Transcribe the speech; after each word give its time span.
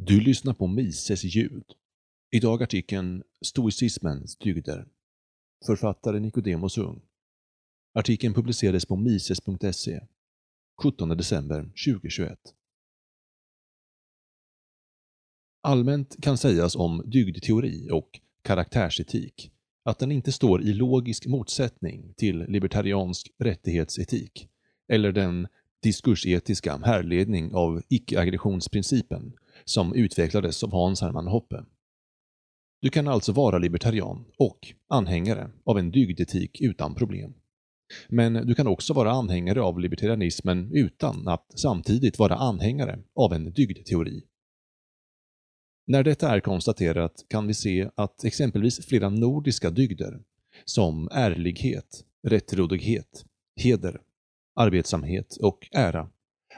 Du 0.00 0.20
lyssnar 0.20 0.54
på 0.54 0.66
Mises 0.66 1.24
ljud. 1.24 1.64
Idag 2.30 2.62
artikeln 2.62 3.22
Stoicismens 3.40 4.36
dygder. 4.36 4.88
Författare 5.66 6.20
Nicodemus 6.20 6.78
Ung. 6.78 7.02
Artikeln 7.94 8.34
publicerades 8.34 8.86
på 8.86 8.96
mises.se 8.96 10.00
17 10.82 11.08
december 11.08 11.62
2021. 11.62 12.38
Allmänt 15.62 16.16
kan 16.22 16.38
sägas 16.38 16.76
om 16.76 17.02
dygdteori 17.06 17.90
och 17.92 18.20
karaktärsetik 18.42 19.52
att 19.84 19.98
den 19.98 20.12
inte 20.12 20.32
står 20.32 20.62
i 20.62 20.72
logisk 20.72 21.26
motsättning 21.26 22.14
till 22.16 22.38
libertariansk 22.38 23.30
rättighetsetik 23.38 24.48
eller 24.88 25.12
den 25.12 25.48
diskursetiska 25.82 26.76
härledning 26.76 27.54
av 27.54 27.82
icke-aggressionsprincipen 27.88 29.32
som 29.68 29.94
utvecklades 29.94 30.64
av 30.64 30.72
Hans 30.72 31.00
Hermann 31.00 31.26
Hoppe. 31.26 31.64
Du 32.80 32.90
kan 32.90 33.08
alltså 33.08 33.32
vara 33.32 33.58
libertarian 33.58 34.24
och 34.38 34.58
anhängare 34.88 35.50
av 35.64 35.78
en 35.78 35.90
dygdetik 35.90 36.60
utan 36.60 36.94
problem. 36.94 37.34
Men 38.08 38.32
du 38.34 38.54
kan 38.54 38.66
också 38.66 38.92
vara 38.92 39.10
anhängare 39.10 39.62
av 39.62 39.80
libertarianismen 39.80 40.70
utan 40.72 41.28
att 41.28 41.46
samtidigt 41.60 42.18
vara 42.18 42.34
anhängare 42.34 42.98
av 43.14 43.32
en 43.32 43.52
dygdteori. 43.52 44.22
När 45.86 46.02
detta 46.02 46.28
är 46.28 46.40
konstaterat 46.40 47.24
kan 47.28 47.46
vi 47.46 47.54
se 47.54 47.90
att 47.94 48.24
exempelvis 48.24 48.86
flera 48.86 49.08
nordiska 49.08 49.70
dygder, 49.70 50.22
som 50.64 51.08
ärlighet, 51.12 52.04
rättrådighet, 52.22 53.24
heder, 53.56 54.00
arbetsamhet 54.54 55.36
och 55.36 55.68
ära, 55.72 56.10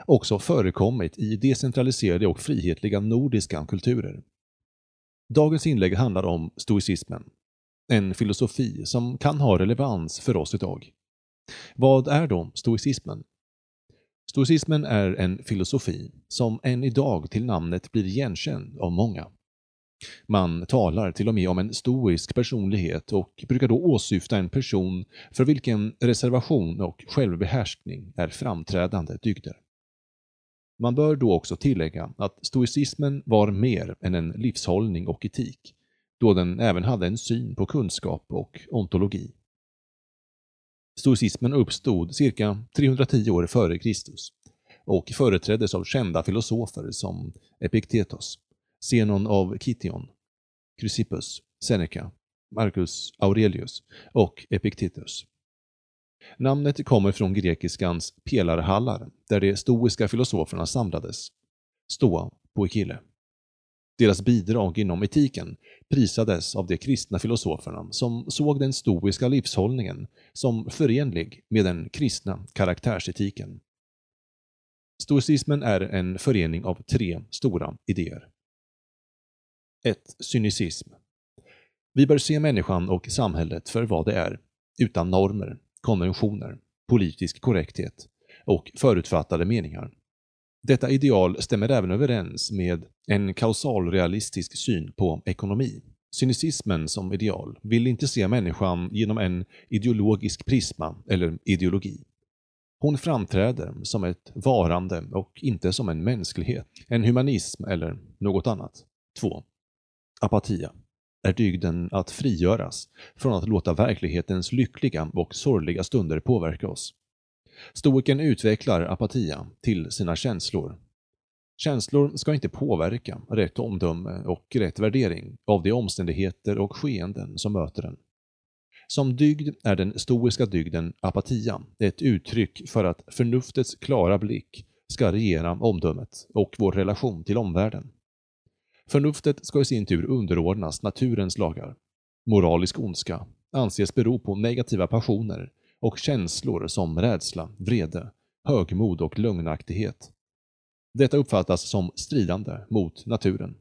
också 0.05 0.39
förekommit 0.39 1.19
i 1.19 1.35
decentraliserade 1.35 2.27
och 2.27 2.39
frihetliga 2.39 2.99
nordiska 2.99 3.65
kulturer. 3.65 4.23
Dagens 5.33 5.67
inlägg 5.67 5.95
handlar 5.95 6.23
om 6.25 6.51
stoicismen, 6.57 7.23
en 7.91 8.13
filosofi 8.13 8.85
som 8.85 9.17
kan 9.17 9.39
ha 9.39 9.59
relevans 9.59 10.19
för 10.19 10.37
oss 10.37 10.53
idag. 10.53 10.91
Vad 11.75 12.07
är 12.07 12.27
då 12.27 12.51
stoicismen? 12.53 13.23
Stoicismen 14.31 14.85
är 14.85 15.15
en 15.15 15.43
filosofi 15.43 16.11
som 16.27 16.59
än 16.63 16.83
idag 16.83 17.31
till 17.31 17.45
namnet 17.45 17.91
blir 17.91 18.05
igenkänd 18.05 18.79
av 18.79 18.91
många. 18.91 19.27
Man 20.27 20.65
talar 20.65 21.11
till 21.11 21.27
och 21.27 21.35
med 21.35 21.49
om 21.49 21.59
en 21.59 21.73
stoisk 21.73 22.35
personlighet 22.35 23.13
och 23.13 23.45
brukar 23.47 23.67
då 23.67 23.75
åsyfta 23.75 24.37
en 24.37 24.49
person 24.49 25.05
för 25.31 25.45
vilken 25.45 25.95
reservation 25.99 26.81
och 26.81 27.05
självbehärskning 27.07 28.13
är 28.15 28.27
framträdande 28.27 29.17
dygder. 29.21 29.57
Man 30.81 30.95
bör 30.95 31.15
då 31.15 31.33
också 31.33 31.55
tillägga 31.55 32.13
att 32.17 32.45
stoicismen 32.45 33.23
var 33.25 33.51
mer 33.51 33.95
än 34.01 34.15
en 34.15 34.29
livshållning 34.29 35.07
och 35.07 35.25
etik, 35.25 35.75
då 36.19 36.33
den 36.33 36.59
även 36.59 36.83
hade 36.83 37.07
en 37.07 37.17
syn 37.17 37.55
på 37.55 37.65
kunskap 37.65 38.25
och 38.27 38.61
ontologi. 38.69 39.31
Stoicismen 40.99 41.53
uppstod 41.53 42.15
cirka 42.15 42.63
310 42.75 43.29
år 43.29 43.47
före 43.47 43.79
Kristus 43.79 44.33
och 44.85 45.09
företräddes 45.09 45.73
av 45.73 45.83
kända 45.83 46.23
filosofer 46.23 46.91
som 46.91 47.33
Epiktetos, 47.59 48.39
Zenon 48.83 49.27
av 49.27 49.57
Kition, 49.57 50.07
Chrysippus, 50.79 51.41
Seneca, 51.63 52.11
Marcus 52.55 53.11
Aurelius 53.17 53.83
och 54.13 54.47
Epiktetus. 54.49 55.25
Namnet 56.37 56.85
kommer 56.85 57.11
från 57.11 57.33
grekiskans 57.33 58.13
pelarhallar, 58.23 59.09
där 59.29 59.39
de 59.39 59.57
stoiska 59.57 60.07
filosoferna 60.07 60.65
samlades. 60.65 61.27
Stoa 61.91 62.31
poikile. 62.55 62.99
Deras 63.97 64.21
bidrag 64.21 64.77
inom 64.77 65.03
etiken 65.03 65.57
prisades 65.89 66.55
av 66.55 66.67
de 66.67 66.77
kristna 66.77 67.19
filosoferna 67.19 67.87
som 67.91 68.31
såg 68.31 68.59
den 68.59 68.73
stoiska 68.73 69.27
livshållningen 69.27 70.07
som 70.33 70.69
förenlig 70.69 71.43
med 71.49 71.65
den 71.65 71.89
kristna 71.89 72.47
karaktärsetiken. 72.53 73.59
Stoicismen 75.03 75.63
är 75.63 75.81
en 75.81 76.19
förening 76.19 76.65
av 76.65 76.83
tre 76.83 77.21
stora 77.29 77.77
idéer. 77.85 78.27
1. 79.83 79.97
Cynicism. 80.19 80.89
Vi 81.93 82.07
bör 82.07 82.17
se 82.17 82.39
människan 82.39 82.89
och 82.89 83.07
samhället 83.09 83.69
för 83.69 83.83
vad 83.83 84.05
det 84.05 84.13
är, 84.13 84.39
utan 84.79 85.09
normer, 85.09 85.57
konventioner, 85.81 86.57
politisk 86.89 87.41
korrekthet 87.41 88.07
och 88.45 88.71
förutfattade 88.77 89.45
meningar. 89.45 89.91
Detta 90.63 90.89
ideal 90.89 91.41
stämmer 91.41 91.69
även 91.69 91.91
överens 91.91 92.51
med 92.51 92.85
en 93.07 93.33
kausalrealistisk 93.33 94.57
syn 94.57 94.93
på 94.93 95.21
ekonomi. 95.25 95.81
Cynicismen 96.15 96.87
som 96.87 97.13
ideal 97.13 97.59
vill 97.61 97.87
inte 97.87 98.07
se 98.07 98.27
människan 98.27 98.89
genom 98.91 99.17
en 99.17 99.45
ideologisk 99.69 100.45
prisma 100.45 100.95
eller 101.09 101.39
ideologi. 101.45 102.03
Hon 102.79 102.97
framträder 102.97 103.73
som 103.83 104.03
ett 104.03 104.31
varande 104.35 105.03
och 105.11 105.31
inte 105.41 105.73
som 105.73 105.89
en 105.89 106.03
mänsklighet, 106.03 106.67
en 106.87 107.03
humanism 107.03 107.63
eller 107.65 107.97
något 108.17 108.47
annat. 108.47 108.85
2. 109.19 109.43
Apatia 110.21 110.71
är 111.23 111.33
dygden 111.33 111.89
att 111.91 112.11
frigöras 112.11 112.87
från 113.15 113.33
att 113.33 113.47
låta 113.47 113.73
verklighetens 113.73 114.51
lyckliga 114.51 115.11
och 115.13 115.35
sorgliga 115.35 115.83
stunder 115.83 116.19
påverka 116.19 116.67
oss. 116.67 116.93
Stoiken 117.73 118.19
utvecklar 118.19 118.81
apatia 118.81 119.47
till 119.63 119.91
sina 119.91 120.15
känslor. 120.15 120.77
Känslor 121.57 122.17
ska 122.17 122.33
inte 122.33 122.49
påverka 122.49 123.21
rätt 123.29 123.59
omdöme 123.59 124.23
och 124.25 124.55
rätt 124.55 124.79
värdering 124.79 125.37
av 125.45 125.63
de 125.63 125.71
omständigheter 125.71 126.57
och 126.57 126.75
skeenden 126.75 127.37
som 127.37 127.53
möter 127.53 127.81
den. 127.81 127.97
Som 128.87 129.15
dygd 129.15 129.55
är 129.63 129.75
den 129.75 129.99
stoiska 129.99 130.45
dygden 130.45 130.93
apatia 131.01 131.61
ett 131.79 132.01
uttryck 132.01 132.69
för 132.69 132.83
att 132.83 133.01
förnuftets 133.11 133.75
klara 133.75 134.17
blick 134.17 134.65
ska 134.93 135.11
regera 135.11 135.51
omdömet 135.51 136.27
och 136.33 136.55
vår 136.57 136.71
relation 136.71 137.23
till 137.23 137.37
omvärlden. 137.37 137.91
Förnuftet 138.91 139.45
ska 139.45 139.61
i 139.61 139.65
sin 139.65 139.85
tur 139.85 140.05
underordnas 140.05 140.83
naturens 140.83 141.37
lagar. 141.37 141.75
Moralisk 142.25 142.79
ondska 142.79 143.27
anses 143.51 143.95
bero 143.95 144.19
på 144.19 144.35
negativa 144.35 144.87
passioner 144.87 145.51
och 145.79 145.97
känslor 145.97 146.67
som 146.67 146.99
rädsla, 146.99 147.49
vrede, 147.57 148.11
högmod 148.47 149.01
och 149.01 149.19
lögnaktighet. 149.19 150.11
Detta 150.93 151.17
uppfattas 151.17 151.69
som 151.69 151.91
stridande 151.95 152.57
mot 152.69 153.05
naturen. 153.05 153.57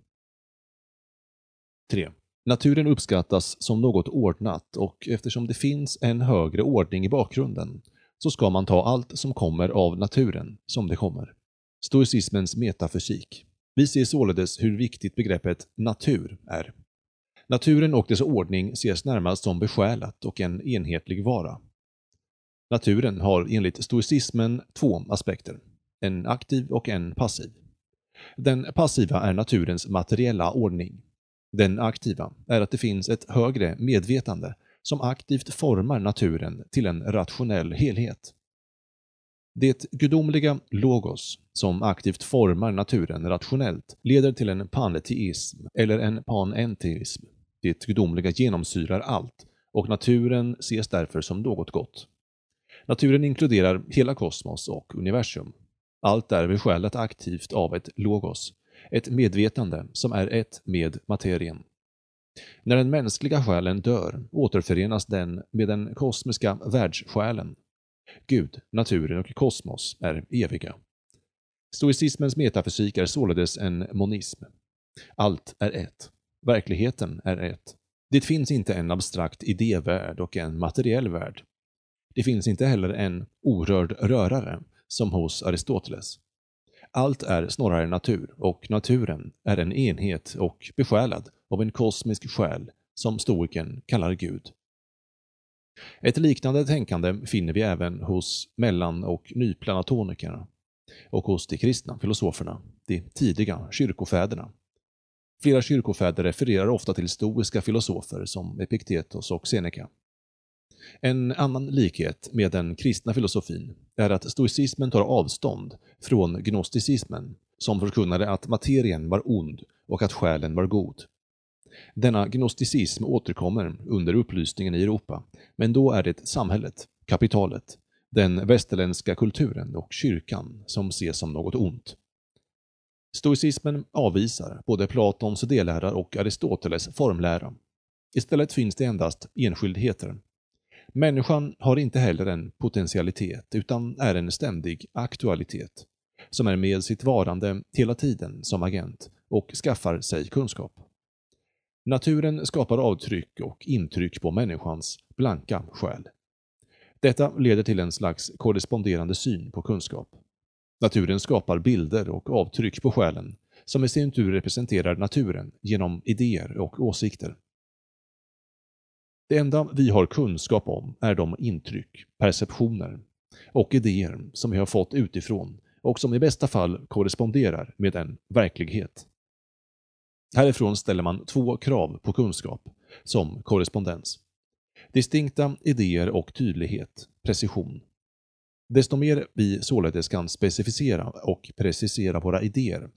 3. 1.90 2.10
Naturen 2.46 2.86
uppskattas 2.86 3.56
som 3.62 3.80
något 3.80 4.08
ordnat 4.08 4.76
och 4.76 5.08
eftersom 5.08 5.46
det 5.46 5.54
finns 5.54 5.98
en 6.00 6.20
högre 6.20 6.62
ordning 6.62 7.04
i 7.04 7.08
bakgrunden 7.08 7.82
så 8.18 8.30
ska 8.30 8.50
man 8.50 8.66
ta 8.66 8.84
allt 8.84 9.18
som 9.18 9.34
kommer 9.34 9.68
av 9.68 9.98
naturen 9.98 10.58
som 10.66 10.86
det 10.86 10.96
kommer. 10.96 11.34
Stoicismens 11.84 12.56
metafysik 12.56 13.46
vi 13.80 13.86
ser 13.86 14.04
således 14.04 14.62
hur 14.62 14.76
viktigt 14.76 15.14
begreppet 15.14 15.68
natur 15.76 16.38
är. 16.46 16.72
Naturen 17.48 17.94
och 17.94 18.06
dess 18.08 18.20
ordning 18.20 18.72
ses 18.72 19.04
närmast 19.04 19.44
som 19.44 19.58
besjälat 19.58 20.24
och 20.24 20.40
en 20.40 20.62
enhetlig 20.62 21.24
vara. 21.24 21.60
Naturen 22.70 23.20
har 23.20 23.46
enligt 23.50 23.84
stoicismen 23.84 24.62
två 24.72 25.04
aspekter, 25.08 25.60
en 26.00 26.26
aktiv 26.26 26.70
och 26.70 26.88
en 26.88 27.14
passiv. 27.14 27.50
Den 28.36 28.66
passiva 28.74 29.20
är 29.20 29.32
naturens 29.32 29.88
materiella 29.88 30.52
ordning. 30.52 31.02
Den 31.52 31.78
aktiva 31.78 32.32
är 32.46 32.60
att 32.60 32.70
det 32.70 32.78
finns 32.78 33.08
ett 33.08 33.30
högre 33.30 33.76
medvetande 33.78 34.54
som 34.82 35.00
aktivt 35.00 35.54
formar 35.54 35.98
naturen 35.98 36.64
till 36.70 36.86
en 36.86 37.02
rationell 37.02 37.72
helhet. 37.72 38.34
Det 39.60 39.86
gudomliga 39.92 40.60
logos, 40.70 41.38
som 41.52 41.82
aktivt 41.82 42.22
formar 42.22 42.72
naturen 42.72 43.28
rationellt, 43.28 43.98
leder 44.02 44.32
till 44.32 44.48
en 44.48 44.68
panteism 44.68 45.66
eller 45.74 45.98
en 45.98 46.24
panenteism. 46.24 47.24
Det 47.62 47.86
gudomliga 47.86 48.30
genomsyrar 48.30 49.00
allt 49.00 49.46
och 49.72 49.88
naturen 49.88 50.56
ses 50.58 50.88
därför 50.88 51.20
som 51.20 51.42
något 51.42 51.70
gott. 51.70 52.06
Naturen 52.86 53.24
inkluderar 53.24 53.82
hela 53.88 54.14
kosmos 54.14 54.68
och 54.68 54.94
universum. 54.94 55.52
Allt 56.02 56.32
är 56.32 56.48
besjälat 56.48 56.96
aktivt 56.96 57.52
av 57.52 57.74
ett 57.74 57.88
logos, 57.96 58.52
ett 58.90 59.10
medvetande 59.10 59.86
som 59.92 60.12
är 60.12 60.26
ett 60.26 60.62
med 60.64 60.98
materien. 61.06 61.62
När 62.62 62.76
den 62.76 62.90
mänskliga 62.90 63.42
själen 63.44 63.80
dör 63.80 64.24
återförenas 64.32 65.06
den 65.06 65.42
med 65.50 65.68
den 65.68 65.94
kosmiska 65.94 66.58
världssjälen 66.72 67.56
Gud, 68.26 68.60
naturen 68.72 69.18
och 69.18 69.34
kosmos 69.34 69.96
är 70.00 70.24
eviga. 70.30 70.74
Stoicismens 71.76 72.36
metafysik 72.36 72.98
är 72.98 73.06
således 73.06 73.58
en 73.58 73.86
monism. 73.92 74.44
Allt 75.14 75.54
är 75.58 75.70
ett. 75.70 76.10
Verkligheten 76.46 77.20
är 77.24 77.36
ett. 77.36 77.76
Det 78.10 78.20
finns 78.20 78.50
inte 78.50 78.74
en 78.74 78.90
abstrakt 78.90 79.42
idévärld 79.42 80.20
och 80.20 80.36
en 80.36 80.58
materiell 80.58 81.08
värld. 81.08 81.44
Det 82.14 82.22
finns 82.22 82.46
inte 82.46 82.66
heller 82.66 82.88
en 82.88 83.26
orörd 83.42 83.92
rörare, 83.92 84.60
som 84.88 85.12
hos 85.12 85.42
Aristoteles. 85.42 86.18
Allt 86.90 87.22
är 87.22 87.48
snarare 87.48 87.86
natur 87.86 88.34
och 88.36 88.70
naturen 88.70 89.32
är 89.44 89.56
en 89.56 89.72
enhet 89.72 90.34
och 90.38 90.72
besjälad 90.76 91.28
av 91.50 91.62
en 91.62 91.72
kosmisk 91.72 92.30
själ 92.30 92.70
som 92.94 93.18
stoikern 93.18 93.82
kallar 93.86 94.12
Gud. 94.12 94.52
Ett 96.02 96.16
liknande 96.16 96.64
tänkande 96.66 97.26
finner 97.26 97.52
vi 97.52 97.62
även 97.62 98.02
hos 98.02 98.48
mellan 98.56 99.04
och 99.04 99.32
nyplanatonikerna 99.34 100.46
och 101.10 101.24
hos 101.24 101.46
de 101.46 101.56
kristna 101.58 101.98
filosoferna, 101.98 102.62
de 102.86 103.00
tidiga 103.00 103.68
kyrkofäderna. 103.70 104.52
Flera 105.42 105.62
kyrkofäder 105.62 106.22
refererar 106.22 106.68
ofta 106.68 106.94
till 106.94 107.08
stoiska 107.08 107.62
filosofer 107.62 108.24
som 108.24 108.60
Epiktetos 108.60 109.30
och 109.30 109.48
Seneca. 109.48 109.88
En 111.00 111.32
annan 111.32 111.66
likhet 111.66 112.28
med 112.32 112.52
den 112.52 112.76
kristna 112.76 113.14
filosofin 113.14 113.76
är 113.96 114.10
att 114.10 114.30
stoicismen 114.30 114.90
tar 114.90 115.00
avstånd 115.00 115.74
från 116.02 116.42
gnosticismen, 116.42 117.36
som 117.58 117.80
förkunnade 117.80 118.30
att 118.30 118.48
materien 118.48 119.08
var 119.08 119.22
ond 119.24 119.60
och 119.88 120.02
att 120.02 120.12
själen 120.12 120.54
var 120.54 120.66
god. 120.66 121.02
Denna 121.94 122.28
gnosticism 122.28 123.04
återkommer 123.04 123.76
under 123.86 124.14
upplysningen 124.14 124.74
i 124.74 124.82
Europa, 124.82 125.22
men 125.56 125.72
då 125.72 125.92
är 125.92 126.02
det 126.02 126.28
samhället, 126.28 126.74
kapitalet, 127.04 127.78
den 128.10 128.46
västerländska 128.46 129.14
kulturen 129.14 129.76
och 129.76 129.88
kyrkan 129.90 130.64
som 130.66 130.88
ses 130.88 131.18
som 131.18 131.32
något 131.32 131.54
ont. 131.54 131.96
Stoicismen 133.16 133.84
avvisar 133.92 134.62
både 134.66 134.86
Platons 134.86 135.44
idélära 135.44 135.92
och 135.92 136.16
Aristoteles 136.16 136.88
formlära. 136.94 137.54
Istället 138.14 138.52
finns 138.52 138.74
det 138.74 138.84
endast 138.84 139.28
enskildheter. 139.34 140.16
Människan 140.92 141.54
har 141.58 141.76
inte 141.76 141.98
heller 141.98 142.26
en 142.26 142.50
potentialitet 142.50 143.54
utan 143.54 144.00
är 144.00 144.14
en 144.14 144.30
ständig 144.30 144.86
aktualitet, 144.92 145.86
som 146.30 146.46
är 146.46 146.56
med 146.56 146.84
sitt 146.84 147.04
varande 147.04 147.62
hela 147.72 147.94
tiden 147.94 148.44
som 148.44 148.62
agent 148.62 149.10
och 149.30 149.50
skaffar 149.64 150.00
sig 150.00 150.28
kunskap. 150.28 150.72
Naturen 151.84 152.46
skapar 152.46 152.78
avtryck 152.78 153.40
och 153.40 153.66
intryck 153.66 154.20
på 154.20 154.30
människans 154.30 154.98
blanka 155.16 155.64
själ. 155.72 156.08
Detta 157.00 157.38
leder 157.38 157.62
till 157.62 157.80
en 157.80 157.92
slags 157.92 158.32
korresponderande 158.36 159.14
syn 159.14 159.52
på 159.52 159.62
kunskap. 159.62 160.08
Naturen 160.80 161.20
skapar 161.20 161.58
bilder 161.58 162.08
och 162.08 162.30
avtryck 162.30 162.82
på 162.82 162.92
själen, 162.92 163.36
som 163.64 163.84
i 163.84 163.88
sin 163.88 164.12
tur 164.12 164.32
representerar 164.32 164.96
naturen 164.96 165.52
genom 165.60 166.02
idéer 166.04 166.58
och 166.58 166.80
åsikter. 166.80 167.36
Det 169.28 169.38
enda 169.38 169.68
vi 169.72 169.90
har 169.90 170.06
kunskap 170.06 170.68
om 170.68 170.94
är 171.00 171.14
de 171.14 171.36
intryck, 171.38 172.04
perceptioner 172.18 173.00
och 173.52 173.74
idéer 173.74 174.30
som 174.32 174.50
vi 174.50 174.58
har 174.58 174.66
fått 174.66 174.94
utifrån 174.94 175.60
och 175.82 176.00
som 176.00 176.14
i 176.14 176.18
bästa 176.18 176.46
fall 176.46 176.86
korresponderar 176.88 177.74
med 177.76 177.96
en 177.96 178.18
verklighet. 178.28 179.06
Härifrån 180.36 180.76
ställer 180.76 181.02
man 181.02 181.26
två 181.26 181.56
krav 181.56 181.98
på 182.02 182.12
kunskap, 182.12 182.68
som 183.04 183.42
korrespondens. 183.42 184.18
Distinkta 184.92 185.56
idéer 185.60 186.10
och 186.10 186.34
tydlighet, 186.34 187.08
precision. 187.22 187.80
Desto 188.68 188.96
mer 188.96 189.26
vi 189.34 189.62
således 189.62 190.08
kan 190.08 190.28
specificera 190.28 191.10
och 191.10 191.50
precisera 191.56 192.20
våra 192.20 192.42
idéer, 192.42 192.90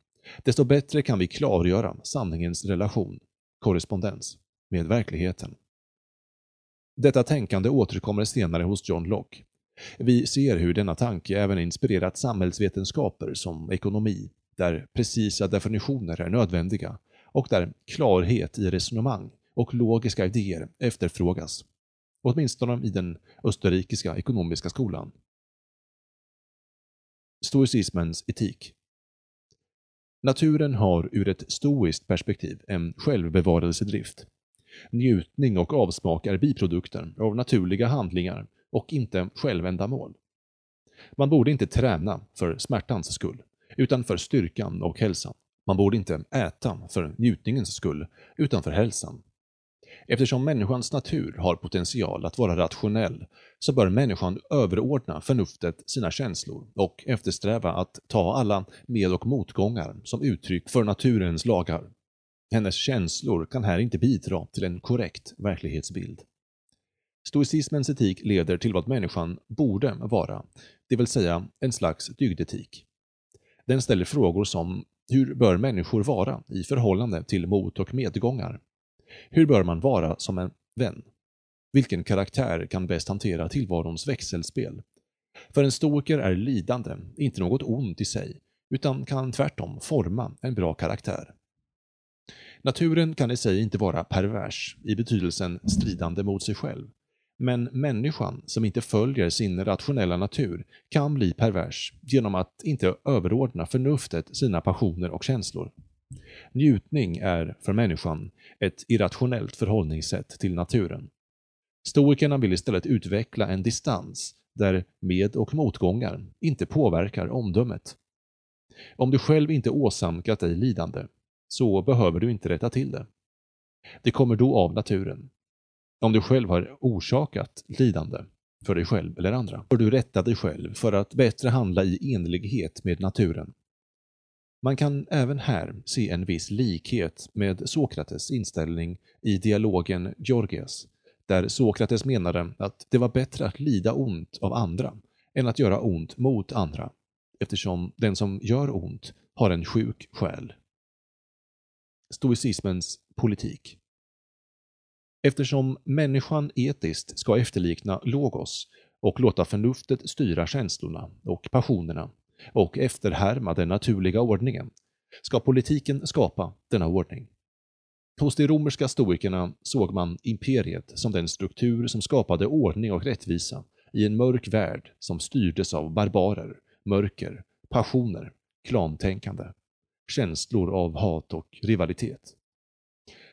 desto 0.43 0.63
bättre 0.63 1.01
kan 1.01 1.19
vi 1.19 1.27
klargöra 1.27 1.95
sanningens 2.03 2.65
relation, 2.65 3.19
korrespondens, 3.59 4.37
med 4.69 4.85
verkligheten. 4.85 5.55
Detta 6.95 7.23
tänkande 7.23 7.69
återkommer 7.69 8.23
senare 8.23 8.63
hos 8.63 8.89
John 8.89 9.03
Locke. 9.03 9.43
Vi 9.97 10.27
ser 10.27 10.57
hur 10.57 10.73
denna 10.73 10.95
tanke 10.95 11.39
även 11.39 11.59
inspirerat 11.59 12.17
samhällsvetenskaper 12.17 13.33
som 13.33 13.71
ekonomi, 13.71 14.29
där 14.57 14.87
precisa 14.93 15.47
definitioner 15.47 16.21
är 16.21 16.29
nödvändiga 16.29 16.97
och 17.33 17.47
där 17.49 17.73
klarhet 17.85 18.57
i 18.57 18.69
resonemang 18.69 19.31
och 19.53 19.73
logiska 19.73 20.25
idéer 20.25 20.69
efterfrågas. 20.79 21.65
Åtminstone 22.21 22.87
i 22.87 22.89
den 22.89 23.17
österrikiska 23.43 24.17
ekonomiska 24.17 24.69
skolan. 24.69 25.11
Stoicismens 27.45 28.23
etik 28.27 28.73
Naturen 30.21 30.73
har 30.73 31.09
ur 31.11 31.27
ett 31.27 31.51
stoiskt 31.51 32.07
perspektiv 32.07 32.61
en 32.67 32.93
självbevarelsedrift. 32.97 34.27
Njutning 34.91 35.57
och 35.57 35.73
avsmak 35.73 36.27
är 36.27 36.37
biprodukter 36.37 37.13
av 37.19 37.35
naturliga 37.35 37.87
handlingar 37.87 38.47
och 38.71 38.93
inte 38.93 39.29
självändamål. 39.35 40.13
Man 41.17 41.29
borde 41.29 41.51
inte 41.51 41.67
träna 41.67 42.21
för 42.39 42.57
smärtans 42.57 43.13
skull, 43.13 43.43
utan 43.77 44.03
för 44.03 44.17
styrkan 44.17 44.81
och 44.81 44.99
hälsan. 44.99 45.33
Man 45.67 45.77
borde 45.77 45.97
inte 45.97 46.23
äta 46.35 46.79
för 46.89 47.15
njutningens 47.17 47.73
skull, 47.73 48.07
utan 48.37 48.63
för 48.63 48.71
hälsan. 48.71 49.23
Eftersom 50.07 50.45
människans 50.45 50.91
natur 50.93 51.35
har 51.37 51.55
potential 51.55 52.25
att 52.25 52.37
vara 52.37 52.57
rationell 52.57 53.25
så 53.59 53.73
bör 53.73 53.89
människan 53.89 54.39
överordna 54.51 55.21
förnuftet 55.21 55.89
sina 55.89 56.11
känslor 56.11 56.67
och 56.75 57.03
eftersträva 57.07 57.73
att 57.73 57.99
ta 58.07 58.35
alla 58.35 58.65
med 58.87 59.13
och 59.13 59.25
motgångar 59.25 60.01
som 60.03 60.21
uttryck 60.21 60.69
för 60.69 60.83
naturens 60.83 61.45
lagar. 61.45 61.91
Hennes 62.51 62.75
känslor 62.75 63.45
kan 63.45 63.63
här 63.63 63.79
inte 63.79 63.97
bidra 63.97 64.45
till 64.45 64.63
en 64.63 64.79
korrekt 64.79 65.33
verklighetsbild. 65.37 66.21
Stoicismens 67.27 67.89
etik 67.89 68.21
leder 68.23 68.57
till 68.57 68.73
vad 68.73 68.87
människan 68.87 69.39
borde 69.47 69.95
vara, 69.99 70.43
det 70.89 70.95
vill 70.95 71.07
säga 71.07 71.47
en 71.59 71.73
slags 71.73 72.07
dygdetik. 72.07 72.85
Den 73.67 73.81
ställer 73.81 74.05
frågor 74.05 74.43
som 74.43 74.85
hur 75.11 75.35
bör 75.35 75.57
människor 75.57 76.03
vara 76.03 76.43
i 76.47 76.63
förhållande 76.63 77.23
till 77.23 77.47
mot 77.47 77.79
och 77.79 77.93
medgångar? 77.93 78.61
Hur 79.29 79.45
bör 79.45 79.63
man 79.63 79.79
vara 79.79 80.15
som 80.17 80.37
en 80.37 80.51
vän? 80.79 81.03
Vilken 81.73 82.03
karaktär 82.03 82.67
kan 82.69 82.87
bäst 82.87 83.07
hantera 83.07 83.49
tillvarons 83.49 84.07
växelspel? 84.07 84.81
För 85.53 85.63
en 85.63 85.71
stoiker 85.71 86.19
är 86.19 86.35
lidande 86.35 86.95
inte 87.17 87.41
något 87.41 87.63
ont 87.63 88.01
i 88.01 88.05
sig, 88.05 88.41
utan 88.73 89.05
kan 89.05 89.31
tvärtom 89.31 89.79
forma 89.81 90.37
en 90.41 90.55
bra 90.55 90.73
karaktär. 90.73 91.33
Naturen 92.61 93.15
kan 93.15 93.31
i 93.31 93.37
sig 93.37 93.61
inte 93.61 93.77
vara 93.77 94.03
pervers 94.03 94.77
i 94.83 94.95
betydelsen 94.95 95.59
stridande 95.69 96.23
mot 96.23 96.43
sig 96.43 96.55
själv. 96.55 96.89
Men 97.37 97.63
människan 97.63 98.43
som 98.45 98.65
inte 98.65 98.81
följer 98.81 99.29
sin 99.29 99.65
rationella 99.65 100.17
natur 100.17 100.65
kan 100.89 101.13
bli 101.13 101.33
pervers 101.33 101.93
genom 102.01 102.35
att 102.35 102.61
inte 102.63 102.95
överordna 103.05 103.65
förnuftet 103.65 104.35
sina 104.35 104.61
passioner 104.61 105.11
och 105.11 105.23
känslor. 105.23 105.71
Njutning 106.51 107.17
är 107.17 107.57
för 107.61 107.73
människan 107.73 108.31
ett 108.59 108.85
irrationellt 108.87 109.55
förhållningssätt 109.55 110.29
till 110.29 110.53
naturen. 110.53 111.09
Stoikerna 111.87 112.37
vill 112.37 112.53
istället 112.53 112.85
utveckla 112.85 113.47
en 113.47 113.63
distans 113.63 114.35
där 114.55 114.85
med 114.99 115.35
och 115.35 115.53
motgångar 115.53 116.25
inte 116.39 116.65
påverkar 116.65 117.27
omdömet. 117.29 117.95
Om 118.95 119.11
du 119.11 119.19
själv 119.19 119.51
inte 119.51 119.69
åsamkat 119.69 120.39
dig 120.39 120.55
lidande, 120.55 121.07
så 121.47 121.81
behöver 121.81 122.19
du 122.19 122.31
inte 122.31 122.49
rätta 122.49 122.69
till 122.69 122.91
det. 122.91 123.05
Det 124.01 124.11
kommer 124.11 124.35
då 124.35 124.57
av 124.57 124.73
naturen. 124.73 125.29
Om 126.03 126.13
du 126.13 126.21
själv 126.21 126.49
har 126.49 126.77
orsakat 126.79 127.63
lidande 127.67 128.17
för 128.65 128.75
dig 128.75 128.85
själv 128.85 129.17
eller 129.17 129.31
andra, 129.31 129.65
bör 129.69 129.77
du 129.77 129.89
rätta 129.89 130.21
dig 130.21 130.35
själv 130.35 130.73
för 130.73 130.93
att 130.93 131.13
bättre 131.13 131.49
handla 131.49 131.83
i 131.83 132.13
enlighet 132.15 132.83
med 132.83 132.99
naturen. 132.99 133.53
Man 134.61 134.75
kan 134.75 135.07
även 135.09 135.39
här 135.39 135.75
se 135.85 136.09
en 136.09 136.25
viss 136.25 136.51
likhet 136.51 137.29
med 137.33 137.69
Sokrates 137.69 138.31
inställning 138.31 138.97
i 139.21 139.37
dialogen 139.37 140.13
Georgias, 140.17 140.87
där 141.25 141.47
Sokrates 141.47 142.05
menade 142.05 142.53
att 142.57 142.87
det 142.89 142.97
var 142.97 143.09
bättre 143.09 143.47
att 143.47 143.59
lida 143.59 143.93
ont 143.93 144.37
av 144.41 144.53
andra 144.53 144.93
än 145.33 145.47
att 145.47 145.59
göra 145.59 145.79
ont 145.79 146.17
mot 146.17 146.51
andra, 146.51 146.91
eftersom 147.39 147.91
den 147.95 148.15
som 148.15 148.39
gör 148.43 148.75
ont 148.75 149.13
har 149.33 149.49
en 149.49 149.65
sjuk 149.65 150.09
själ. 150.11 150.53
Stoicismens 152.13 152.99
politik 153.15 153.79
Eftersom 155.27 155.77
människan 155.83 156.51
etiskt 156.55 157.19
ska 157.19 157.37
efterlikna 157.37 157.99
logos 158.03 158.67
och 159.01 159.19
låta 159.19 159.45
förnuftet 159.45 160.09
styra 160.09 160.47
känslorna 160.47 161.09
och 161.23 161.47
passionerna 161.51 162.09
och 162.53 162.77
efterhärma 162.77 163.53
den 163.53 163.67
naturliga 163.67 164.21
ordningen, 164.21 164.69
ska 165.21 165.39
politiken 165.39 166.07
skapa 166.07 166.53
denna 166.71 166.87
ordning. 166.87 167.27
Hos 168.19 168.35
de 168.35 168.47
romerska 168.47 168.87
stoikerna 168.87 169.53
såg 169.61 169.93
man 169.93 170.17
imperiet 170.23 170.99
som 170.99 171.11
den 171.11 171.27
struktur 171.27 171.87
som 171.87 172.01
skapade 172.01 172.45
ordning 172.45 172.93
och 172.93 173.03
rättvisa 173.03 173.63
i 173.93 174.05
en 174.05 174.17
mörk 174.17 174.47
värld 174.47 174.91
som 174.99 175.19
styrdes 175.19 175.73
av 175.73 175.91
barbarer, 175.91 176.59
mörker, 176.85 177.43
passioner, 177.69 178.33
klantänkande, 178.67 179.43
känslor 180.11 180.75
av 180.75 180.97
hat 180.97 181.33
och 181.33 181.47
rivalitet. 181.61 182.35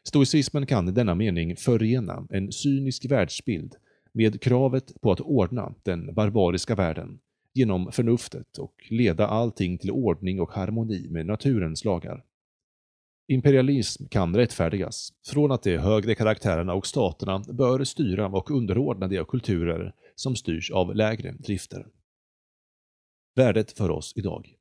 Stoicismen 0.08 0.66
kan 0.66 0.88
i 0.88 0.92
denna 0.92 1.14
mening 1.14 1.56
förena 1.56 2.26
en 2.30 2.52
cynisk 2.52 3.10
världsbild 3.10 3.74
med 4.12 4.42
kravet 4.42 5.00
på 5.00 5.12
att 5.12 5.20
ordna 5.20 5.74
den 5.82 6.14
barbariska 6.14 6.74
världen 6.74 7.18
genom 7.54 7.92
förnuftet 7.92 8.58
och 8.58 8.74
leda 8.90 9.26
allting 9.26 9.78
till 9.78 9.90
ordning 9.90 10.40
och 10.40 10.52
harmoni 10.52 11.08
med 11.08 11.26
naturens 11.26 11.84
lagar. 11.84 12.24
Imperialism 13.28 14.06
kan 14.08 14.36
rättfärdigas 14.36 15.12
från 15.26 15.52
att 15.52 15.62
de 15.62 15.78
högre 15.78 16.14
karaktärerna 16.14 16.74
och 16.74 16.86
staterna 16.86 17.38
bör 17.38 17.84
styra 17.84 18.26
och 18.26 18.50
underordna 18.50 19.08
de 19.08 19.24
kulturer 19.24 19.94
som 20.14 20.36
styrs 20.36 20.70
av 20.70 20.94
lägre 20.94 21.32
drifter. 21.32 21.86
Värdet 23.34 23.72
för 23.72 23.90
oss 23.90 24.12
idag 24.16 24.54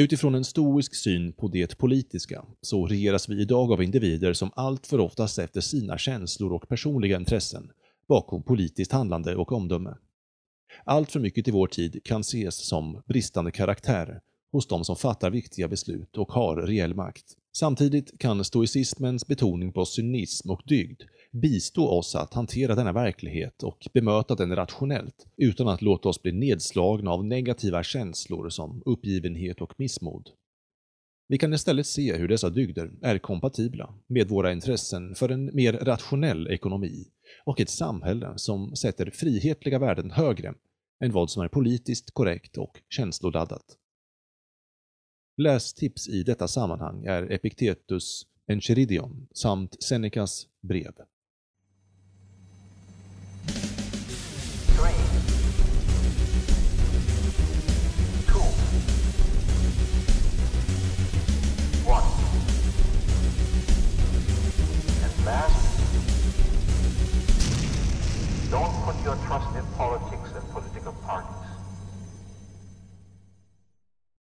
Utifrån 0.00 0.34
en 0.34 0.44
stoisk 0.44 0.94
syn 0.94 1.32
på 1.32 1.48
det 1.48 1.78
politiska 1.78 2.44
så 2.60 2.86
regeras 2.86 3.28
vi 3.28 3.42
idag 3.42 3.72
av 3.72 3.82
individer 3.82 4.32
som 4.32 4.50
allt 4.56 4.86
för 4.86 5.00
ofta 5.00 5.24
efter 5.24 5.60
sina 5.60 5.98
känslor 5.98 6.52
och 6.52 6.68
personliga 6.68 7.16
intressen 7.16 7.70
bakom 8.08 8.42
politiskt 8.42 8.92
handlande 8.92 9.36
och 9.36 9.52
omdöme. 9.52 9.94
Allt 10.84 11.12
för 11.12 11.20
mycket 11.20 11.48
i 11.48 11.50
vår 11.50 11.66
tid 11.66 12.00
kan 12.04 12.20
ses 12.20 12.66
som 12.66 13.02
bristande 13.06 13.50
karaktär 13.50 14.20
hos 14.52 14.66
de 14.66 14.84
som 14.84 14.96
fattar 14.96 15.30
viktiga 15.30 15.68
beslut 15.68 16.16
och 16.16 16.32
har 16.32 16.56
reell 16.56 16.94
makt. 16.94 17.24
Samtidigt 17.58 18.18
kan 18.18 18.44
stoicismens 18.44 19.26
betoning 19.26 19.72
på 19.72 19.84
cynism 19.84 20.50
och 20.50 20.62
dygd 20.66 21.02
bistå 21.32 21.88
oss 21.88 22.14
att 22.14 22.34
hantera 22.34 22.74
denna 22.74 22.92
verklighet 22.92 23.62
och 23.62 23.88
bemöta 23.92 24.34
den 24.34 24.56
rationellt 24.56 25.26
utan 25.36 25.68
att 25.68 25.82
låta 25.82 26.08
oss 26.08 26.22
bli 26.22 26.32
nedslagna 26.32 27.10
av 27.10 27.24
negativa 27.24 27.82
känslor 27.82 28.48
som 28.48 28.82
uppgivenhet 28.86 29.60
och 29.60 29.74
missmod. 29.76 30.30
Vi 31.28 31.38
kan 31.38 31.54
istället 31.54 31.86
se 31.86 32.16
hur 32.16 32.28
dessa 32.28 32.50
dygder 32.50 32.90
är 33.02 33.18
kompatibla 33.18 33.94
med 34.06 34.28
våra 34.28 34.52
intressen 34.52 35.14
för 35.14 35.28
en 35.28 35.50
mer 35.54 35.72
rationell 35.72 36.48
ekonomi 36.48 37.06
och 37.44 37.60
ett 37.60 37.70
samhälle 37.70 38.32
som 38.36 38.76
sätter 38.76 39.10
frihetliga 39.10 39.78
värden 39.78 40.10
högre 40.10 40.54
än 41.04 41.12
vad 41.12 41.30
som 41.30 41.42
är 41.42 41.48
politiskt 41.48 42.10
korrekt 42.10 42.58
och 42.58 42.80
känsloladdat. 42.88 43.76
Lästips 45.38 46.08
i 46.08 46.22
detta 46.22 46.48
sammanhang 46.48 47.04
är 47.04 47.32
Epictetus 47.32 48.26
Enchiridion 48.46 49.28
samt 49.32 49.82
Senecas 49.82 50.46
brev. 50.60 50.92